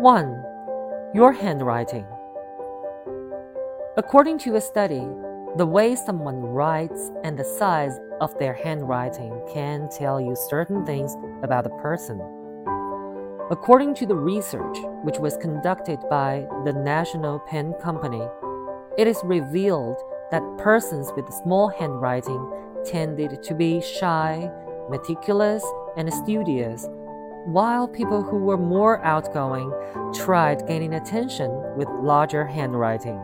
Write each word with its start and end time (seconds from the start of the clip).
1. 0.00 0.44
Your 1.14 1.32
handwriting. 1.32 2.04
According 3.96 4.38
to 4.40 4.56
a 4.56 4.60
study, 4.60 5.08
the 5.56 5.64
way 5.64 5.96
someone 5.96 6.42
writes 6.42 7.10
and 7.24 7.38
the 7.38 7.44
size 7.44 7.98
of 8.20 8.38
their 8.38 8.52
handwriting 8.52 9.40
can 9.54 9.88
tell 9.88 10.20
you 10.20 10.36
certain 10.36 10.84
things 10.84 11.16
about 11.42 11.64
the 11.64 11.70
person. 11.80 12.20
According 13.50 13.94
to 13.94 14.06
the 14.06 14.14
research, 14.14 14.76
which 15.02 15.18
was 15.18 15.38
conducted 15.38 15.98
by 16.10 16.46
the 16.66 16.74
National 16.74 17.38
Pen 17.38 17.72
Company, 17.82 18.28
it 18.98 19.06
is 19.06 19.18
revealed 19.24 19.96
that 20.30 20.58
persons 20.58 21.10
with 21.16 21.32
small 21.32 21.68
handwriting 21.68 22.52
tended 22.84 23.42
to 23.42 23.54
be 23.54 23.80
shy, 23.80 24.50
meticulous, 24.90 25.64
and 25.96 26.12
studious, 26.12 26.86
while 27.46 27.86
people 27.86 28.22
who 28.22 28.38
were 28.38 28.58
more 28.58 29.02
outgoing 29.04 29.72
tried 30.12 30.66
gaining 30.66 30.94
attention 30.94 31.50
with 31.76 31.88
larger 32.02 32.44
handwriting. 32.44 33.20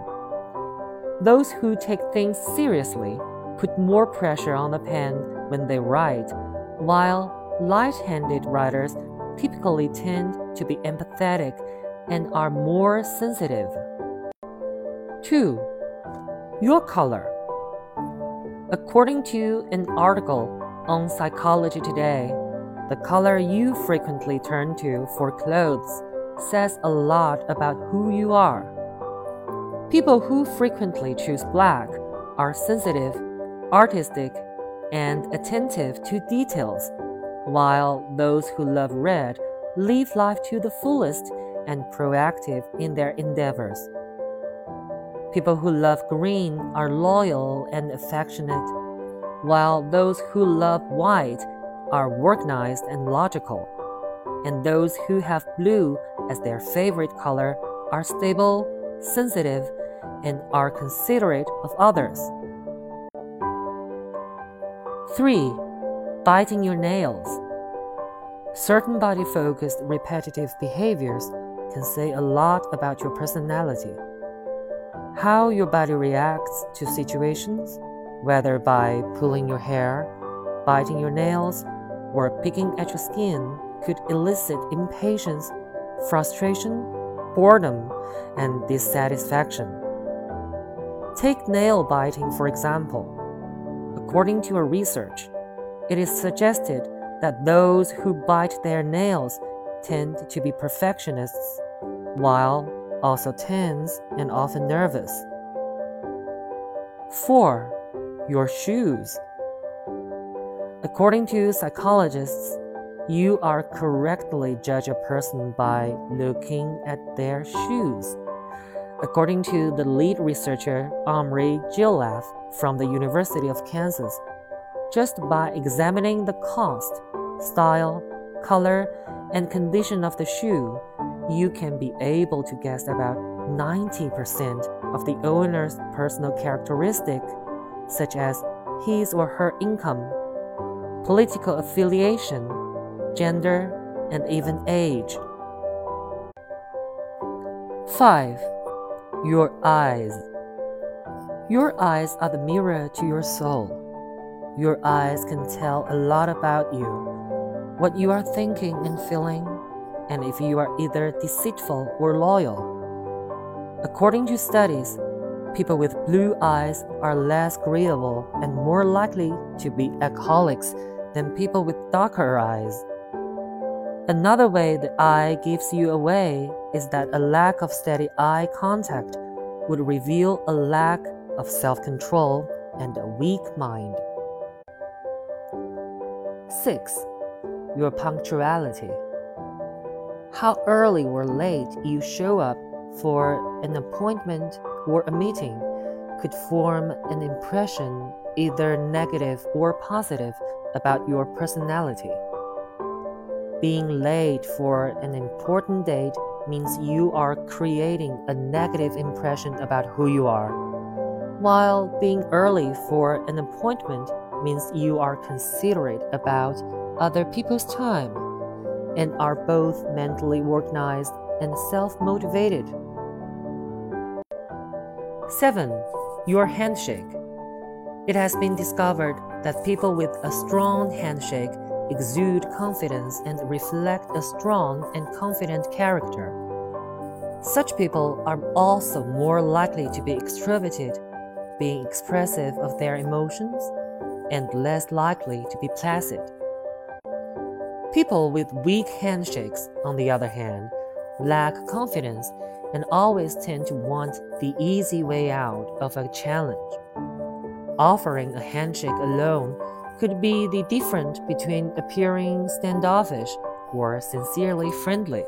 Those 1.21 1.51
who 1.51 1.75
take 1.75 1.99
things 2.13 2.39
seriously 2.55 3.19
put 3.59 3.77
more 3.79 4.07
pressure 4.07 4.55
on 4.55 4.71
the 4.71 4.79
pen 4.79 5.15
when 5.49 5.67
they 5.67 5.81
write, 5.81 6.31
while 6.79 7.59
light 7.61 7.97
handed 8.07 8.45
writers 8.47 8.95
typically 9.37 9.89
tend 9.89 10.35
to 10.57 10.65
be 10.65 10.77
empathetic 10.77 11.59
and 12.09 12.29
are 12.33 12.51
more 12.51 13.03
sensitive. 13.03 13.69
2. 15.23 15.61
Your 16.61 16.81
color. 16.81 17.29
According 18.71 19.25
to 19.25 19.67
an 19.73 19.89
article 19.91 20.49
on 20.87 21.09
Psychology 21.09 21.81
Today, 21.81 22.33
the 22.89 22.97
color 22.97 23.39
you 23.39 23.75
frequently 23.87 24.39
turn 24.39 24.77
to 24.77 25.07
for 25.17 25.33
clothes 25.33 26.03
says 26.51 26.79
a 26.85 26.89
lot 26.89 27.43
about 27.49 27.77
who 27.91 28.17
you 28.17 28.33
are. 28.33 28.67
People 29.91 30.21
who 30.21 30.45
frequently 30.45 31.15
choose 31.15 31.45
black 31.45 31.89
are 32.39 32.55
sensitive, 32.55 33.15
artistic, 33.73 34.35
and 34.93 35.33
attentive 35.35 36.03
to 36.05 36.21
details 36.29 36.91
while 37.47 38.07
those 38.17 38.49
who 38.51 38.65
love 38.65 38.93
red 38.93 39.39
live 39.77 40.15
life 40.15 40.39
to 40.43 40.61
the 40.61 40.71
fullest 40.71 41.33
and 41.67 41.85
proactive 41.87 42.65
in 42.81 42.95
their 42.95 43.11
endeavors. 43.11 43.89
People 45.33 45.57
who 45.57 45.71
love 45.71 46.03
green 46.09 46.59
are 46.75 46.91
loyal 46.91 47.69
and 47.73 47.91
affectionate, 47.91 48.69
while 49.43 49.83
those 49.91 50.21
who 50.31 50.45
love 50.45 50.83
white 50.83 51.43
are 51.93 52.09
organized 52.09 52.85
and 52.89 53.07
logical, 53.07 53.69
and 54.45 54.65
those 54.65 54.97
who 55.07 55.21
have 55.21 55.47
blue 55.59 55.99
as 56.31 56.41
their 56.41 56.59
favorite 56.59 57.15
color 57.23 57.57
are 57.93 58.03
stable, 58.03 58.67
sensitive, 59.01 59.71
and 60.25 60.41
are 60.53 60.71
considerate 60.71 61.49
of 61.63 61.71
others. 61.79 62.19
3 65.17 65.53
biting 66.25 66.63
your 66.63 66.77
nails. 66.77 67.27
Certain 68.55 68.99
body 69.01 69.25
focused 69.25 69.79
repetitive 69.83 70.55
behaviors 70.61 71.29
can 71.73 71.83
say 71.83 72.13
a 72.13 72.21
lot 72.21 72.63
about 72.73 73.01
your 73.01 73.11
personality. 73.11 73.93
How 75.17 75.49
your 75.49 75.67
body 75.67 75.95
reacts 75.95 76.65
to 76.75 76.87
situations, 76.87 77.79
whether 78.23 78.59
by 78.59 79.03
pulling 79.19 79.49
your 79.49 79.59
hair, 79.59 80.07
biting 80.65 80.99
your 80.99 81.11
nails, 81.11 81.65
or 82.13 82.41
picking 82.43 82.79
at 82.79 82.89
your 82.89 82.99
skin, 82.99 83.59
could 83.85 83.99
elicit 84.11 84.59
impatience, 84.71 85.51
frustration, 86.09 86.83
boredom, 87.35 87.91
and 88.37 88.67
dissatisfaction. 88.69 89.69
Take 91.17 91.49
nail 91.49 91.85
biting, 91.85 92.31
for 92.33 92.49
example. 92.49 93.05
According 93.97 94.43
to 94.43 94.57
a 94.57 94.63
research, 94.63 95.29
it 95.91 95.99
is 95.99 96.11
suggested 96.11 96.89
that 97.21 97.45
those 97.45 97.91
who 97.91 98.15
bite 98.15 98.55
their 98.63 98.83
nails 98.83 99.39
tend 99.83 100.17
to 100.29 100.41
be 100.41 100.53
perfectionists, 100.53 101.61
while 102.15 102.71
also 103.03 103.33
tense 103.33 104.01
and 104.19 104.31
often 104.31 104.67
nervous. 104.67 105.25
4. 107.27 108.27
Your 108.29 108.49
shoes. 108.49 109.19
According 110.85 111.27
to 111.27 111.53
psychologists, 111.53 112.59
you 113.09 113.39
are 113.41 113.63
correctly 113.63 114.59
judge 114.65 114.89
a 114.89 114.97
person 115.07 115.55
by 115.57 115.95
looking 116.11 116.83
at 116.85 116.99
their 117.17 117.45
shoes. 117.45 118.17
According 119.01 119.45
to 119.45 119.73
the 119.77 119.85
lead 119.85 120.19
researcher 120.19 120.91
Omri 121.07 121.61
Gillath 121.77 122.25
from 122.59 122.79
the 122.79 122.85
University 122.85 123.47
of 123.47 123.65
Kansas, 123.65 124.19
just 124.93 125.21
by 125.31 125.51
examining 125.51 126.25
the 126.25 126.33
cost, 126.55 127.01
style, 127.39 128.03
color, 128.45 128.89
and 129.33 129.49
condition 129.49 130.03
of 130.03 130.17
the 130.17 130.27
shoe, 130.27 130.81
you 131.31 131.49
can 131.51 131.79
be 131.79 131.93
able 132.01 132.43
to 132.43 132.57
guess 132.57 132.89
about 132.89 133.17
90% 133.17 134.67
of 134.97 135.07
the 135.07 135.15
owner's 135.23 135.77
personal 135.95 136.33
characteristic, 136.33 137.23
such 137.87 138.17
as 138.17 138.43
his 138.85 139.15
or 139.15 139.29
her 139.29 139.53
income, 139.61 140.03
political 141.05 141.57
affiliation, 141.57 142.49
gender, 143.17 143.73
and 144.11 144.29
even 144.31 144.63
age. 144.69 145.19
5. 147.99 148.39
Your 149.25 149.53
eyes. 149.65 150.13
Your 151.51 151.81
eyes 151.81 152.17
are 152.21 152.31
the 152.31 152.39
mirror 152.39 152.89
to 152.95 153.07
your 153.07 153.23
soul. 153.23 153.79
Your 154.59 154.79
eyes 154.85 155.25
can 155.25 155.49
tell 155.49 155.87
a 155.89 155.97
lot 155.97 156.29
about 156.29 156.73
you, 156.73 156.87
what 157.79 157.97
you 157.97 158.11
are 158.11 158.23
thinking 158.23 158.77
and 158.87 159.01
feeling, 159.09 159.47
and 160.09 160.23
if 160.25 160.41
you 160.41 160.59
are 160.59 160.79
either 160.79 161.15
deceitful 161.21 161.97
or 161.99 162.19
loyal. 162.19 163.81
According 163.83 164.27
to 164.27 164.39
studies, 164.39 164.99
people 165.55 165.77
with 165.77 165.97
blue 166.07 166.35
eyes 166.41 166.85
are 167.01 167.15
less 167.15 167.57
agreeable 167.57 168.29
and 168.43 168.55
more 168.55 168.85
likely 168.85 169.33
to 169.59 169.71
be 169.71 169.91
alcoholics 170.01 170.75
than 171.15 171.31
people 171.31 171.65
with 171.65 171.77
darker 171.91 172.39
eyes. 172.39 172.85
Another 174.09 174.49
way 174.49 174.77
the 174.77 174.93
eye 175.01 175.39
gives 175.45 175.73
you 175.73 175.91
away 175.91 176.51
is 176.75 176.89
that 176.89 177.09
a 177.13 177.19
lack 177.19 177.63
of 177.63 177.73
steady 177.73 178.09
eye 178.19 178.49
contact 178.55 179.17
would 179.69 179.81
reveal 179.81 180.43
a 180.49 180.53
lack 180.53 181.01
of 181.39 181.49
self 181.49 181.83
control 181.83 182.49
and 182.81 182.97
a 182.97 183.07
weak 183.07 183.41
mind. 183.57 183.97
6. 186.49 187.07
Your 187.77 187.91
punctuality. 187.91 188.91
How 190.35 190.57
early 190.67 191.05
or 191.05 191.25
late 191.25 191.69
you 191.85 192.01
show 192.01 192.39
up 192.39 192.57
for 193.01 193.63
an 193.65 193.77
appointment 193.77 194.59
or 194.87 195.03
a 195.07 195.13
meeting 195.13 195.61
could 196.21 196.35
form 196.49 196.91
an 197.11 197.23
impression, 197.23 198.13
either 198.37 198.77
negative 198.77 199.47
or 199.55 199.75
positive, 199.75 200.35
about 200.75 201.09
your 201.09 201.27
personality. 201.27 202.11
Being 203.61 204.01
late 204.01 204.45
for 204.57 204.99
an 205.03 205.15
important 205.15 205.87
date 205.87 206.15
means 206.49 206.79
you 206.81 207.13
are 207.13 207.37
creating 207.47 208.19
a 208.29 208.35
negative 208.35 208.97
impression 208.97 209.55
about 209.55 209.87
who 209.87 210.13
you 210.13 210.27
are, 210.27 210.51
while 211.41 211.87
being 212.01 212.23
early 212.31 212.73
for 212.89 213.25
an 213.29 213.39
appointment 213.39 214.11
means 214.43 214.71
you 214.75 214.99
are 214.99 215.17
considerate 215.17 216.03
about 216.13 216.61
other 216.99 217.25
people's 217.25 217.65
time 217.75 218.15
and 218.97 219.15
are 219.17 219.35
both 219.35 219.85
mentally 219.95 220.41
organized 220.41 221.13
and 221.41 221.57
self 221.71 222.01
motivated. 222.01 222.67
7. 225.29 225.71
Your 226.27 226.47
handshake. 226.47 227.11
It 228.07 228.17
has 228.17 228.37
been 228.37 228.55
discovered 228.55 229.17
that 229.43 229.65
people 229.65 229.95
with 229.95 230.11
a 230.23 230.33
strong 230.33 230.91
handshake 230.91 231.51
exude 231.91 232.47
confidence 232.57 233.21
and 233.27 233.39
reflect 233.49 234.07
a 234.17 234.23
strong 234.23 234.91
and 234.95 235.07
confident 235.17 235.71
character. 235.73 236.33
Such 237.43 237.77
people 237.77 238.23
are 238.25 238.41
also 238.55 239.05
more 239.05 239.43
likely 239.43 239.89
to 239.93 240.03
be 240.03 240.15
extroverted, 240.15 240.97
being 241.59 241.85
expressive 241.85 242.57
of 242.59 242.79
their 242.79 242.97
emotions 242.97 243.63
and 244.31 244.49
less 244.55 244.93
likely 244.93 245.45
to 245.51 245.59
be 245.61 245.69
placid. 245.77 246.21
People 247.93 248.31
with 248.31 248.51
weak 248.65 248.89
handshakes, 248.89 249.69
on 249.85 249.97
the 249.97 250.11
other 250.11 250.29
hand, 250.29 250.71
lack 251.21 251.55
confidence 251.67 252.33
and 252.73 252.85
always 252.91 253.35
tend 253.37 253.67
to 253.67 253.75
want 253.75 254.15
the 254.41 254.55
easy 254.59 255.03
way 255.03 255.31
out 255.31 255.77
of 255.81 255.97
a 255.97 256.09
challenge. 256.09 256.82
Offering 257.83 258.33
a 258.37 258.41
handshake 258.41 258.91
alone 258.91 259.59
could 259.99 260.21
be 260.21 260.47
the 260.47 260.63
difference 260.71 261.19
between 261.27 261.73
appearing 261.77 262.49
standoffish 262.49 263.29
or 263.73 264.01
sincerely 264.01 264.71
friendly. 264.85 265.25